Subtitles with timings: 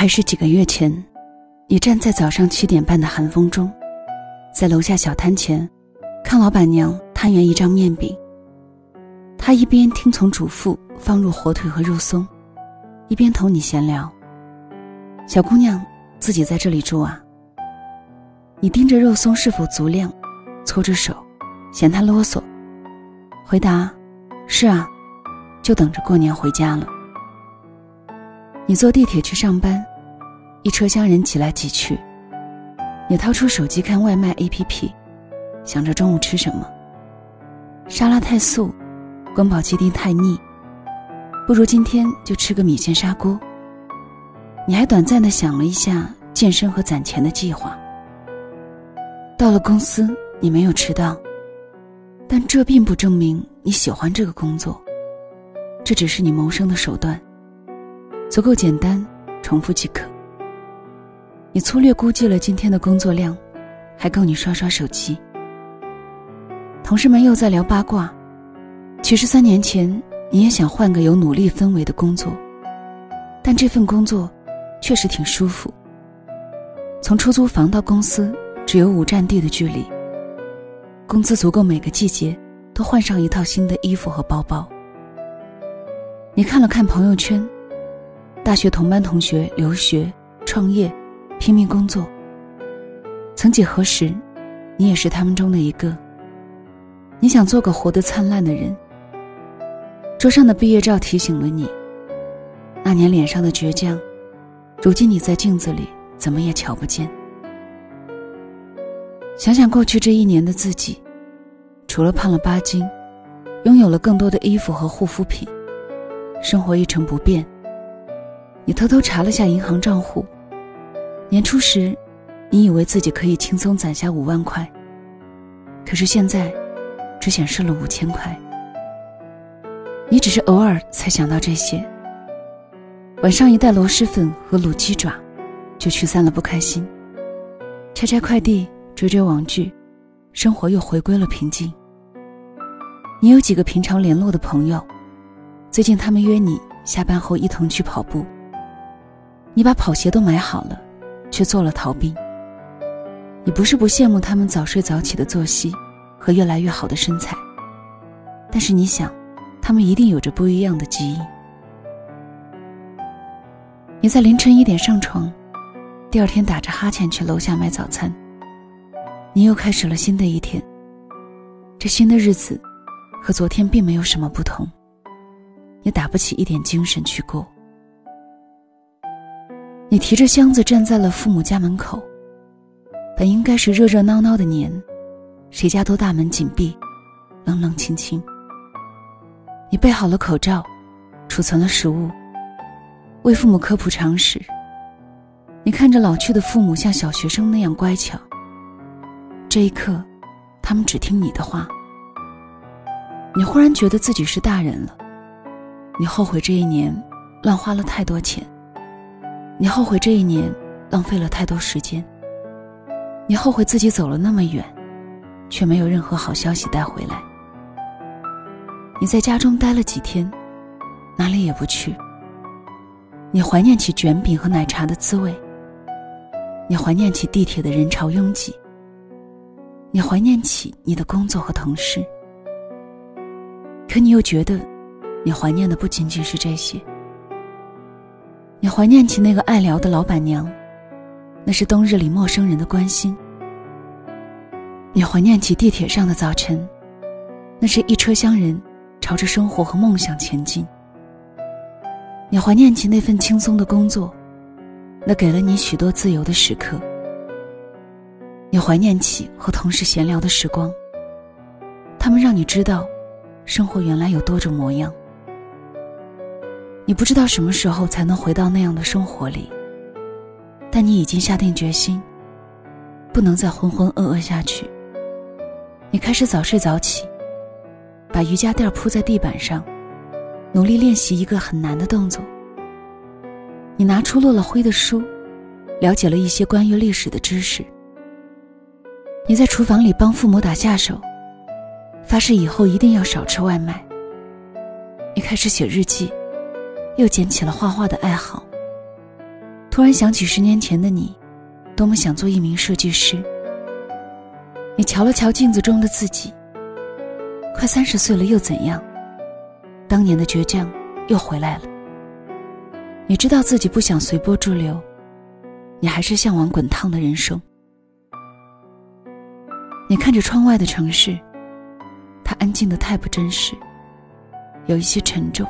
[0.00, 0.92] 还是几个月前，
[1.66, 3.68] 你站在早上七点半的寒风中，
[4.54, 5.68] 在楼下小摊前，
[6.22, 8.16] 看老板娘摊圆一张面饼。
[9.36, 12.24] 她一边听从嘱咐放入火腿和肉松，
[13.08, 14.08] 一边同你闲聊。
[15.26, 15.84] 小姑娘，
[16.20, 17.20] 自己在这里住啊？
[18.60, 20.12] 你盯着肉松是否足量，
[20.64, 21.12] 搓着手，
[21.72, 22.40] 嫌她啰嗦，
[23.44, 23.92] 回答
[24.46, 24.86] ：“是啊，
[25.60, 26.86] 就等着过年回家了。”
[28.70, 29.82] 你坐地铁去上班，
[30.62, 31.98] 一车厢人挤来挤去。
[33.08, 34.92] 你掏出手机看外卖 APP，
[35.64, 36.68] 想着中午吃什么。
[37.88, 38.70] 沙拉太素，
[39.34, 40.38] 宫保鸡丁太腻，
[41.46, 43.40] 不如今天就吃个米线砂锅。
[44.66, 47.74] 你还短暂的想了一下健身和攒钱的计划。
[49.38, 51.16] 到了公司，你没有迟到，
[52.28, 54.78] 但这并不证明你喜欢这个工作，
[55.82, 57.18] 这只是你谋生的手段。
[58.28, 59.04] 足够简单，
[59.42, 60.04] 重复即可。
[61.50, 63.34] 你粗略估计了今天的工作量，
[63.96, 65.18] 还够你刷刷手机。
[66.84, 68.12] 同事们又在聊八卦。
[69.02, 69.90] 其实三年前
[70.30, 72.30] 你也想换个有努力氛围的工作，
[73.42, 74.30] 但这份工作
[74.82, 75.72] 确实挺舒服。
[77.00, 78.30] 从出租房到公司
[78.66, 79.82] 只有五站地的距离，
[81.06, 82.38] 工资足够每个季节
[82.74, 84.68] 都换上一套新的衣服和包包。
[86.34, 87.42] 你看了看朋友圈。
[88.48, 90.10] 大学同班同学留学、
[90.46, 90.90] 创业、
[91.38, 92.08] 拼命工作。
[93.34, 94.10] 曾几何时，
[94.78, 95.94] 你也是他们中的一个。
[97.20, 98.74] 你想做个活得灿烂的人。
[100.18, 101.68] 桌上的毕业照提醒了你，
[102.82, 104.00] 那年脸上的倔强，
[104.82, 107.06] 如今你在镜子里怎么也瞧不见。
[109.36, 111.02] 想想过去这一年的自己，
[111.86, 112.82] 除了胖了八斤，
[113.64, 115.46] 拥有了更多的衣服和护肤品，
[116.42, 117.46] 生活一成不变。
[118.68, 120.26] 你偷偷查了下银行账户，
[121.30, 121.96] 年初时，
[122.50, 124.70] 你以为自己可以轻松攒下五万块，
[125.86, 126.52] 可是现在，
[127.18, 128.38] 只显示了五千块。
[130.10, 131.82] 你只是偶尔才想到这些。
[133.22, 135.14] 晚上一袋螺蛳粉和卤鸡爪，
[135.78, 136.86] 就驱散了不开心。
[137.94, 139.72] 拆拆快递，追追网剧，
[140.34, 141.72] 生活又回归了平静。
[143.18, 144.78] 你有几个平常联络的朋友，
[145.70, 148.26] 最近他们约你下班后一同去跑步。
[149.58, 150.80] 你把跑鞋都买好了，
[151.32, 152.14] 却做了逃兵。
[153.42, 155.74] 你不是不羡慕他们早睡早起的作息
[156.16, 157.36] 和越来越好的身材，
[158.52, 159.12] 但是你想，
[159.60, 161.20] 他们一定有着不一样的基因。
[164.00, 165.28] 你在凌晨一点上床，
[166.08, 168.14] 第二天打着哈欠去楼下买早餐。
[169.32, 170.62] 你又开始了新的一天。
[171.80, 172.62] 这新的日子，
[173.20, 174.64] 和昨天并没有什么不同，
[175.82, 177.44] 也打不起一点精神去过。
[179.90, 182.02] 你提着箱子站在了父母家门口，
[183.16, 184.70] 本应该是热热闹闹的年，
[185.50, 186.76] 谁家都大门紧闭，
[187.46, 188.22] 冷冷清清。
[189.70, 190.62] 你备好了口罩，
[191.26, 192.10] 储存了食物，
[193.22, 194.38] 为父母科普常识。
[195.64, 198.18] 你看着老去的父母像小学生那样乖巧。
[199.48, 200.04] 这一刻，
[200.60, 201.66] 他们只听你的话。
[203.34, 204.94] 你忽然觉得自己是大人了，
[205.98, 206.94] 你后悔这一年
[207.42, 208.46] 乱花了太多钱。
[209.60, 210.54] 你后悔这一年
[210.88, 212.04] 浪费了太多时间。
[213.26, 214.64] 你后悔自己走了那么远，
[215.50, 217.20] 却没有任何好消息带回来。
[219.00, 220.30] 你在家中待了几天，
[221.16, 221.94] 哪里也不去。
[223.32, 225.34] 你怀念起卷饼和奶茶的滋味。
[226.68, 228.54] 你怀念起地铁的人潮拥挤。
[229.90, 232.04] 你怀念起你的工作和同事。
[233.88, 234.60] 可你又觉得，
[235.24, 236.80] 你怀念的不仅仅是这些。
[238.60, 240.50] 你怀念起那个爱聊的老板娘，
[241.44, 243.16] 那是冬日里陌生人的关心。
[244.92, 246.68] 你怀念起地铁上的早晨，
[247.60, 248.60] 那是一车厢人
[249.00, 250.66] 朝着生活和梦想前进。
[252.28, 254.12] 你怀念起那份轻松的工作，
[255.06, 256.80] 那给了你许多自由的时刻。
[258.50, 260.68] 你怀念起和同事闲聊的时光，
[261.96, 262.84] 他们让你知道，
[263.44, 264.92] 生活原来有多种模样。
[266.88, 269.46] 你不知道什么时候才能回到那样的生活里，
[270.70, 272.00] 但你已经下定决心，
[273.12, 274.64] 不能再浑浑噩噩下去。
[275.90, 277.06] 你开始早睡早起，
[278.10, 279.62] 把瑜伽垫铺在地板上，
[280.50, 282.24] 努力练习一个很难的动作。
[283.76, 285.02] 你拿出落了灰的书，
[285.82, 287.62] 了解了一些关于历史的知识。
[289.26, 290.98] 你在厨房里帮父母打下手，
[292.02, 293.86] 发誓以后一定要少吃外卖。
[295.14, 296.10] 你开始写日记。
[296.98, 298.42] 又捡起了画画的爱好，
[299.70, 301.16] 突然想起十年前的你，
[301.76, 303.16] 多么想做一名设计师。
[304.76, 306.34] 你瞧了瞧镜子中的自己，
[307.54, 308.82] 快三十岁了又怎样？
[309.86, 310.68] 当年的倔强
[311.06, 311.62] 又回来了。
[313.06, 314.76] 你知道自己不想随波逐流，
[315.78, 317.40] 你还是向往滚烫的人生。
[319.88, 321.16] 你看着窗外的城市，
[322.24, 323.54] 它安静的太不真实，
[324.66, 325.46] 有一些沉重。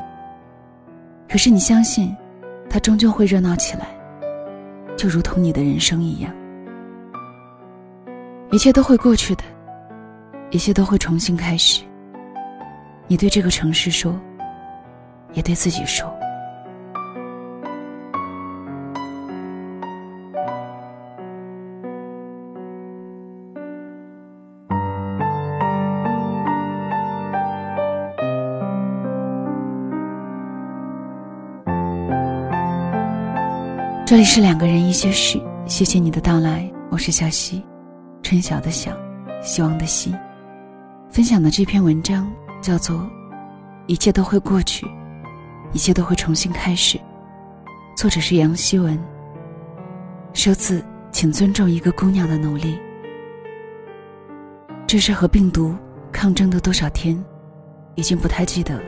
[1.29, 2.17] 可是你相信，
[2.71, 3.87] 它终究会热闹起来，
[4.97, 6.35] 就如同你的人生一样。
[8.51, 9.45] 一切都会过去的，
[10.51, 11.85] 一切都会重新开始。
[13.07, 14.19] 你对这个城市说，
[15.35, 16.11] 也对自己说。
[34.09, 37.63] 这里是两个人一些事，谢谢你的到来，我是小溪。
[38.23, 38.91] 春晓的晓，
[39.43, 40.15] 希望的希，
[41.11, 42.27] 分享的这篇文章
[42.63, 42.97] 叫做
[43.87, 44.87] 《一切都会过去，
[45.75, 46.97] 一切都会重新开始》，
[47.99, 48.99] 作者是杨希文。
[50.33, 50.83] 收字，
[51.13, 52.79] 请尊重一个姑娘的努力。
[54.87, 55.77] 这是和病毒
[56.11, 57.23] 抗争的多少天，
[57.95, 58.83] 已经不太记得了。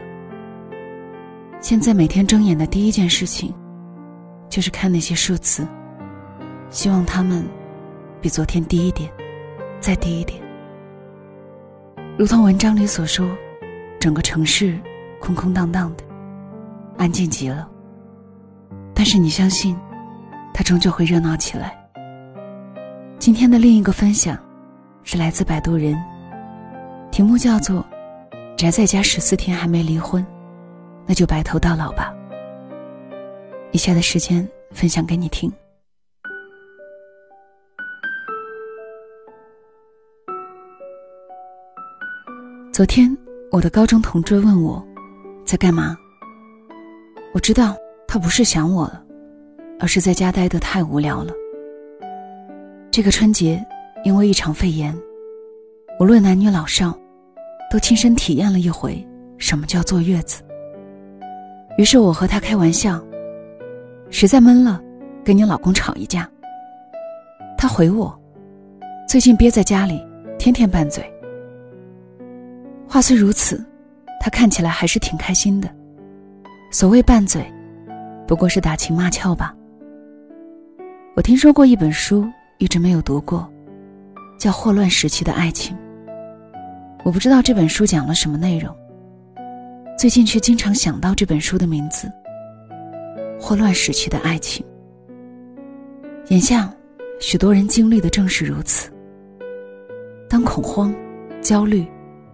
[1.61, 3.52] 现在每天睁眼的第一件事情，
[4.50, 5.67] 就是看那些数字，
[6.69, 7.43] 希望他们
[8.20, 9.11] 比昨天低一点。
[9.81, 10.38] 再低一点，
[12.19, 13.26] 如同文章里所说，
[13.99, 14.79] 整个城市
[15.19, 16.05] 空空荡荡的，
[16.99, 17.67] 安静极了。
[18.94, 19.75] 但是你相信，
[20.52, 21.75] 它终究会热闹起来。
[23.19, 24.37] 今天的另一个分享，
[25.02, 25.97] 是来自摆渡人，
[27.11, 27.82] 题目叫做
[28.58, 30.23] “宅在家十四天还没离婚，
[31.06, 32.12] 那就白头到老吧”。
[33.72, 35.50] 以下的时间分享给你听。
[42.72, 43.17] 昨天，
[43.52, 44.84] 我的高中同桌问我，
[45.44, 45.96] 在干嘛。
[47.32, 47.76] 我知道
[48.08, 49.05] 他不是想我了，
[49.78, 51.32] 而是在家待得太无聊了。
[52.90, 53.64] 这个春节，
[54.02, 54.96] 因为一场肺炎，
[56.00, 56.99] 无论男女老少，
[57.70, 59.06] 都亲身体验了一回
[59.38, 60.43] 什么叫坐月子。
[61.78, 63.00] 于是我和他开玩笑
[64.11, 64.81] ：“实在闷了，
[65.25, 66.29] 跟你老公吵一架。”
[67.57, 68.19] 他回我
[69.09, 70.03] ：“最近憋在家里，
[70.39, 71.05] 天天拌嘴。”
[72.89, 73.65] 话虽如此，
[74.21, 75.71] 他看起来还是挺开心的。
[76.73, 77.45] 所谓拌嘴，
[78.27, 79.55] 不过是打情骂俏吧。
[81.15, 82.27] 我听说过一本书，
[82.59, 83.49] 一直没有读过，
[84.39, 85.77] 叫《霍乱时期的爱情》。
[87.05, 88.75] 我不知道这本书讲了什么内容，
[89.99, 92.07] 最近却经常想到这本书的名字——
[93.40, 94.64] 《霍乱时期的爱情》。
[96.31, 96.72] 眼下，
[97.19, 98.90] 许多人经历的正是如此。
[100.28, 100.94] 当恐慌、
[101.40, 101.84] 焦虑。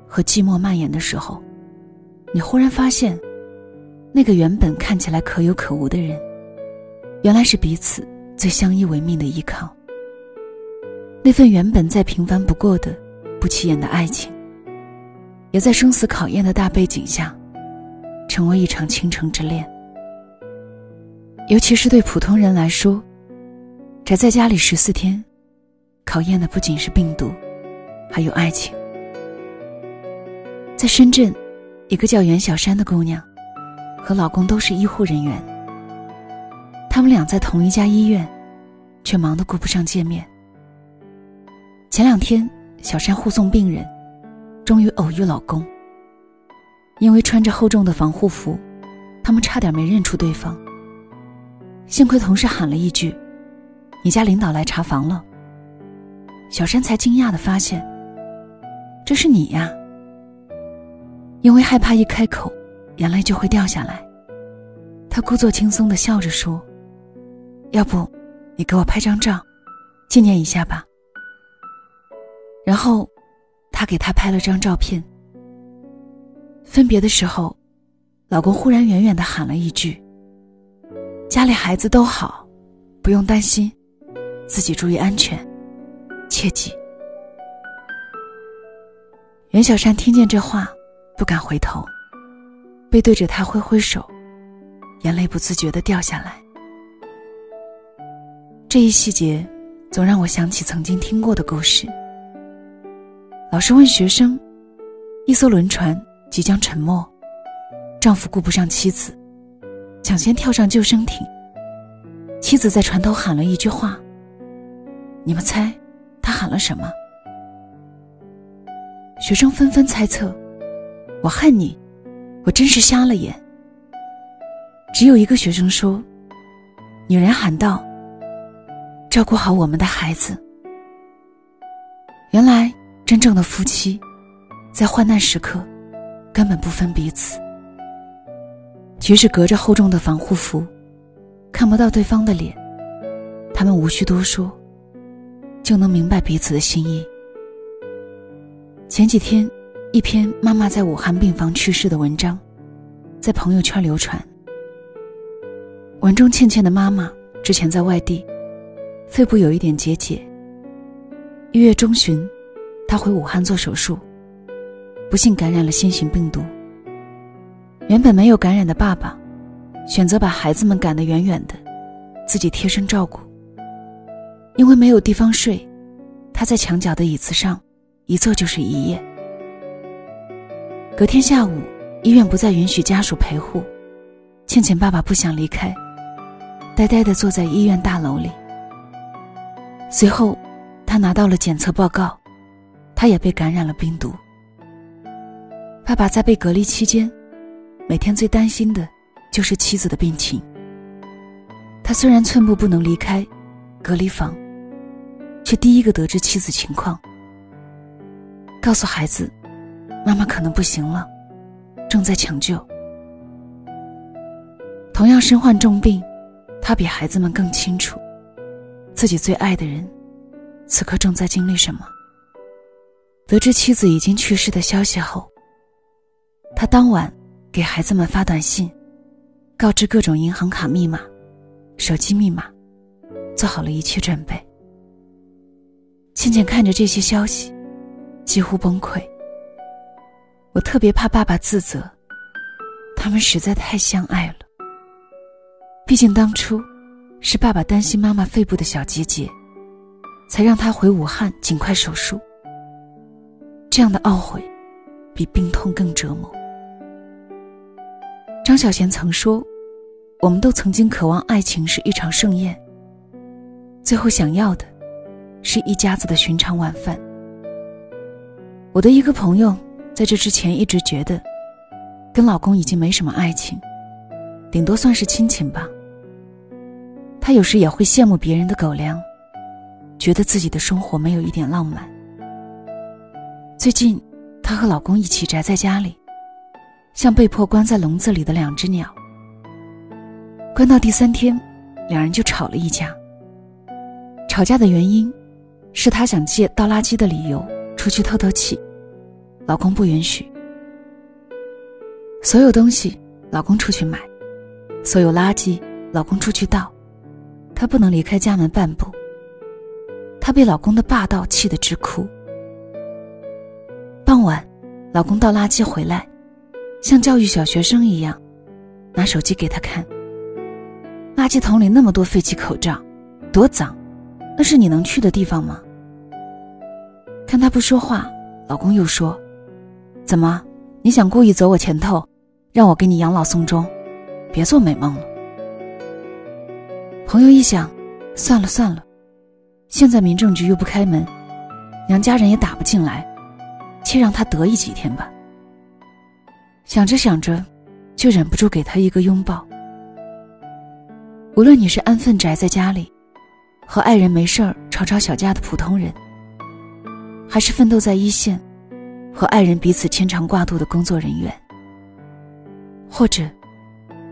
[0.08, 1.42] 和寂寞蔓延的时候，
[2.32, 3.18] 你忽然发现，
[4.12, 6.16] 那个原本看起来可有可无的人，
[7.24, 8.06] 原来是彼此
[8.36, 9.68] 最相依为命的依靠。
[11.24, 12.96] 那份原本再平凡不过的、
[13.40, 14.32] 不起眼的爱情，
[15.50, 17.36] 也在生死考验的大背景下，
[18.28, 19.68] 成为一场倾城之恋。
[21.48, 23.00] 尤其是对普通人来说，
[24.04, 25.24] 宅在家里十四天，
[26.04, 27.30] 考验的不仅是病毒，
[28.10, 28.74] 还有爱情。
[30.76, 31.32] 在深圳，
[31.86, 33.22] 一个叫袁小山的姑娘，
[34.02, 35.40] 和老公都是医护人员。
[36.90, 38.26] 他们俩在同一家医院，
[39.04, 40.26] 却忙得顾不上见面。
[41.90, 42.48] 前两天，
[42.82, 43.86] 小山护送病人，
[44.64, 45.64] 终于偶遇老公。
[46.98, 48.58] 因为穿着厚重的防护服，
[49.22, 50.58] 他们差点没认出对方。
[51.87, 53.16] 幸亏同事喊了一句
[54.02, 55.25] ：“你家领导来查房了。”
[56.50, 57.85] 小山才惊讶的发现
[59.07, 59.71] ：“这是你呀。”
[61.43, 62.52] 因为害怕一开口，
[62.97, 64.05] 眼泪就会掉下来，
[65.09, 66.61] 他故作轻松的笑着说
[67.71, 68.09] ：“要不，
[68.57, 69.40] 你给我拍张照，
[70.09, 70.85] 纪念一下吧。”
[72.66, 73.09] 然后，
[73.71, 75.02] 他给他拍了张照片。
[76.64, 77.57] 分别的时候，
[78.28, 80.02] 老公忽然远远的喊了一句
[81.28, 82.47] ：“家里孩子都好，
[83.02, 83.71] 不用担心，
[84.47, 85.38] 自己注意安全，
[86.28, 86.73] 切记。”
[89.50, 90.68] 袁小山听见这话。
[91.18, 91.83] 不敢回头，
[92.90, 94.06] 背对着他挥挥手，
[95.00, 96.35] 眼泪不自觉的掉下来。
[98.68, 99.42] 这一细节，
[99.90, 101.88] 总让我想起曾经听过的故事。
[103.50, 104.38] 老师问学生
[105.25, 105.99] ：“一艘轮船
[106.30, 107.02] 即将沉没，
[107.99, 109.18] 丈夫顾不上妻子，
[110.06, 111.26] 抢先跳上救生艇，
[112.40, 113.98] 妻子在船头喊了一句话。
[115.25, 115.72] 你们猜，
[116.22, 116.88] 他喊了什么？
[119.20, 120.32] 学生纷纷猜测
[121.25, 121.76] ：“我恨你，
[122.44, 123.34] 我真是瞎了眼。”
[124.94, 126.00] 只有一个学生说
[127.10, 127.84] ：“女人喊道，
[129.10, 130.40] 照顾好我们的孩子。”
[132.30, 132.72] 原来，
[133.04, 133.98] 真正的夫妻，
[134.72, 135.58] 在患难时刻，
[136.32, 137.40] 根本不分彼此。
[138.98, 140.64] 即使隔着厚重的防护服，
[141.52, 142.56] 看不到对方的脸，
[143.54, 144.50] 他们无需多说。
[145.62, 147.04] 就能明白彼此的心意。
[148.88, 149.50] 前几天，
[149.92, 152.38] 一篇妈妈在武汉病房去世的文章，
[153.20, 154.16] 在朋友圈流传。
[156.02, 157.12] 文中倩倩的妈妈
[157.42, 158.24] 之前在外地，
[159.08, 160.24] 肺部有一点结节。
[161.50, 162.24] 一月中旬，
[162.86, 163.98] 她回武汉做手术，
[165.10, 166.42] 不幸感染了新型病毒。
[167.88, 169.16] 原本没有感染的爸爸，
[169.87, 171.55] 选择把孩子们赶得远远的，
[172.26, 173.21] 自己贴身照顾。
[174.57, 175.66] 因为没有地方睡，
[176.33, 177.61] 他在墙角的椅子上
[178.07, 179.00] 一坐就是一夜。
[180.97, 181.61] 隔天下午，
[182.02, 183.62] 医院不再允许家属陪护，
[184.47, 185.73] 倩倩爸爸不想离开，
[186.75, 188.31] 呆呆的坐在医院大楼里。
[189.90, 190.37] 随后，
[190.85, 192.19] 他拿到了检测报告，
[192.97, 194.12] 他也被感染了病毒。
[195.85, 197.09] 爸爸在被隔离期间，
[197.88, 198.88] 每天最担心的
[199.33, 200.43] 就是妻子的病情。
[201.85, 203.26] 他虽然寸步不能离开
[203.83, 204.35] 隔离房。
[205.45, 207.00] 却第一个得知妻子情况，
[208.61, 209.31] 告诉孩子
[210.05, 211.07] ：“妈妈可能不行了，
[211.88, 212.57] 正在抢救。”
[214.93, 216.02] 同样身患重病，
[216.61, 217.97] 他比孩子们更清楚，
[218.93, 219.88] 自己最爱的人，
[220.66, 221.87] 此刻正在经历什么。
[223.28, 225.31] 得知妻子已经去世的消息后，
[226.57, 227.09] 他当晚
[227.56, 228.70] 给孩子们发短信，
[229.56, 231.00] 告知各种银行卡密码、
[231.78, 232.44] 手机密码，
[233.34, 234.34] 做好了一切准备。
[236.12, 237.50] 倩倩看着这些消息，
[238.26, 239.02] 几乎崩溃。
[240.52, 241.82] 我特别怕爸爸自责，
[242.94, 244.34] 他们实在太相爱了。
[245.86, 246.60] 毕竟当初
[247.22, 249.26] 是爸爸担心妈妈肺部的小结节，
[250.28, 252.20] 才让他回武汉尽快手术。
[253.70, 254.44] 这样的懊悔，
[255.14, 256.30] 比病痛更折磨。
[258.46, 259.44] 张小娴曾说
[260.22, 262.56] ：“我们都曾经渴望爱情是一场盛宴，
[263.82, 264.64] 最后想要的。”
[265.42, 266.96] 是一家子的寻常晚饭。
[268.72, 269.52] 我的一个朋友
[269.92, 271.20] 在这之前一直觉得，
[272.14, 273.58] 跟老公已经没什么爱情，
[274.48, 275.66] 顶多算是亲情吧。
[277.20, 278.96] 她有时也会羡慕别人的狗粮，
[279.98, 281.82] 觉得自己的生活没有一点浪漫。
[283.58, 284.00] 最近，
[284.40, 285.96] 她和老公一起宅在家里，
[286.96, 288.92] 像被迫关在笼子里的两只鸟。
[290.54, 291.38] 关到第三天，
[291.90, 292.92] 两人就吵了一架。
[294.28, 295.12] 吵架的原因。
[295.78, 298.58] 是她想借倒垃圾的理由出去透透气，
[299.44, 300.26] 老公不允许。
[302.22, 302.98] 所有东西
[303.30, 303.98] 老公出去买，
[304.82, 305.60] 所有垃圾
[305.92, 306.72] 老公出去倒，
[307.54, 308.90] 她不能离开家门半步。
[310.18, 312.08] 她被老公的霸道气得直哭。
[314.02, 314.42] 傍晚，
[314.94, 316.08] 老公倒垃圾回来，
[316.87, 318.16] 像教育小学生一样，
[318.95, 319.85] 拿手机给他看。
[321.16, 322.81] 垃圾桶里那么多废弃口罩，
[323.33, 323.76] 多脏，
[324.38, 325.61] 那是你能去的地方吗？
[327.26, 328.09] 看他不说话，
[328.47, 329.21] 老公又说
[330.07, 330.40] ：“怎么，
[330.81, 332.09] 你想故意走我前头，
[332.52, 333.66] 让我给你养老送终？
[334.33, 335.00] 别做美梦了。”
[337.05, 337.69] 朋友一想，
[338.14, 338.81] 算了算了，
[339.66, 341.05] 现在民政局又不开门，
[341.88, 343.05] 娘家人也打不进来，
[343.83, 345.11] 且让他得意几天吧。
[346.66, 347.42] 想着想着，
[347.94, 349.46] 就忍不住给他一个拥抱。
[351.37, 352.92] 无论你是安分宅在家里，
[353.64, 355.94] 和爱人没事儿吵吵小架的普通人。
[357.28, 358.40] 还是奋斗在一线，
[359.14, 361.32] 和爱人彼此牵肠挂肚的工作人员，
[362.90, 363.23] 或者，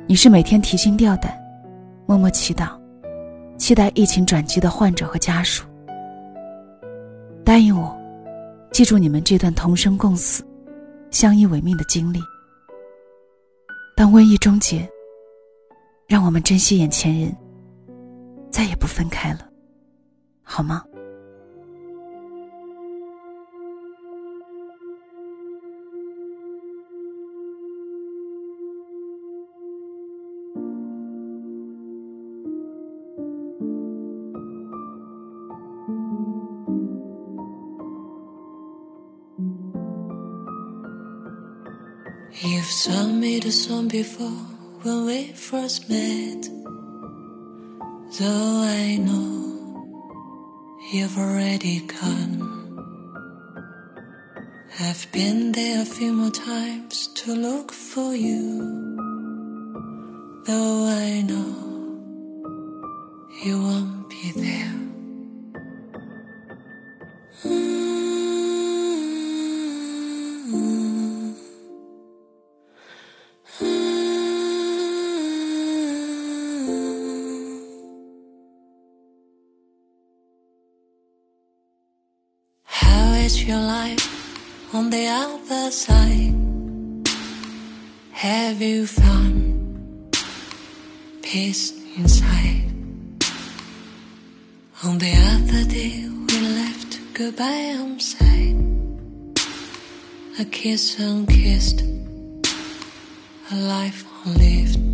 [0.07, 1.37] 你是每天提心吊胆、
[2.07, 2.69] 默默祈祷、
[3.57, 5.65] 期待疫情转机的患者和家属。
[7.45, 7.97] 答应我，
[8.71, 10.45] 记住你们这段同生共死、
[11.11, 12.21] 相依为命的经历。
[13.97, 14.89] 当瘟疫终结，
[16.09, 17.37] 让我们珍惜眼前人，
[18.51, 19.49] 再也不分开了，
[20.43, 20.85] 好吗？
[42.43, 44.43] ？You've sung me the song before
[44.83, 46.43] when we first met.
[48.19, 49.45] Though I know
[50.93, 52.55] you've already gone.
[54.81, 58.43] I've been there a few more times to look for you.
[60.45, 61.55] Though I know
[63.45, 63.84] you won't
[84.95, 86.35] the other side?
[88.13, 90.17] Have you found
[91.21, 92.71] peace inside?
[94.85, 95.95] On the other day,
[96.27, 98.57] we left goodbye unsaid.
[100.39, 101.81] A kiss unkissed,
[103.51, 104.94] a life unlived.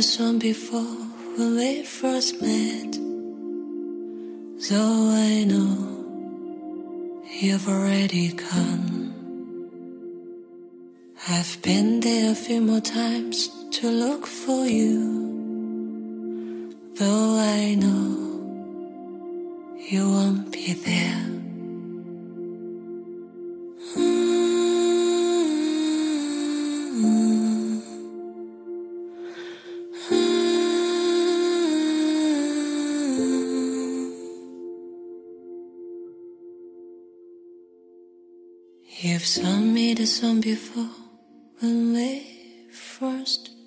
[0.00, 0.96] the song before
[1.36, 2.92] when we first met.
[4.70, 5.76] Though I know
[7.38, 9.12] you've already gone.
[11.28, 14.96] I've been there a few more times to look for you.
[16.94, 18.08] Though I know
[19.90, 21.39] you won't be there.
[40.20, 40.90] Song before
[41.60, 43.59] when we first.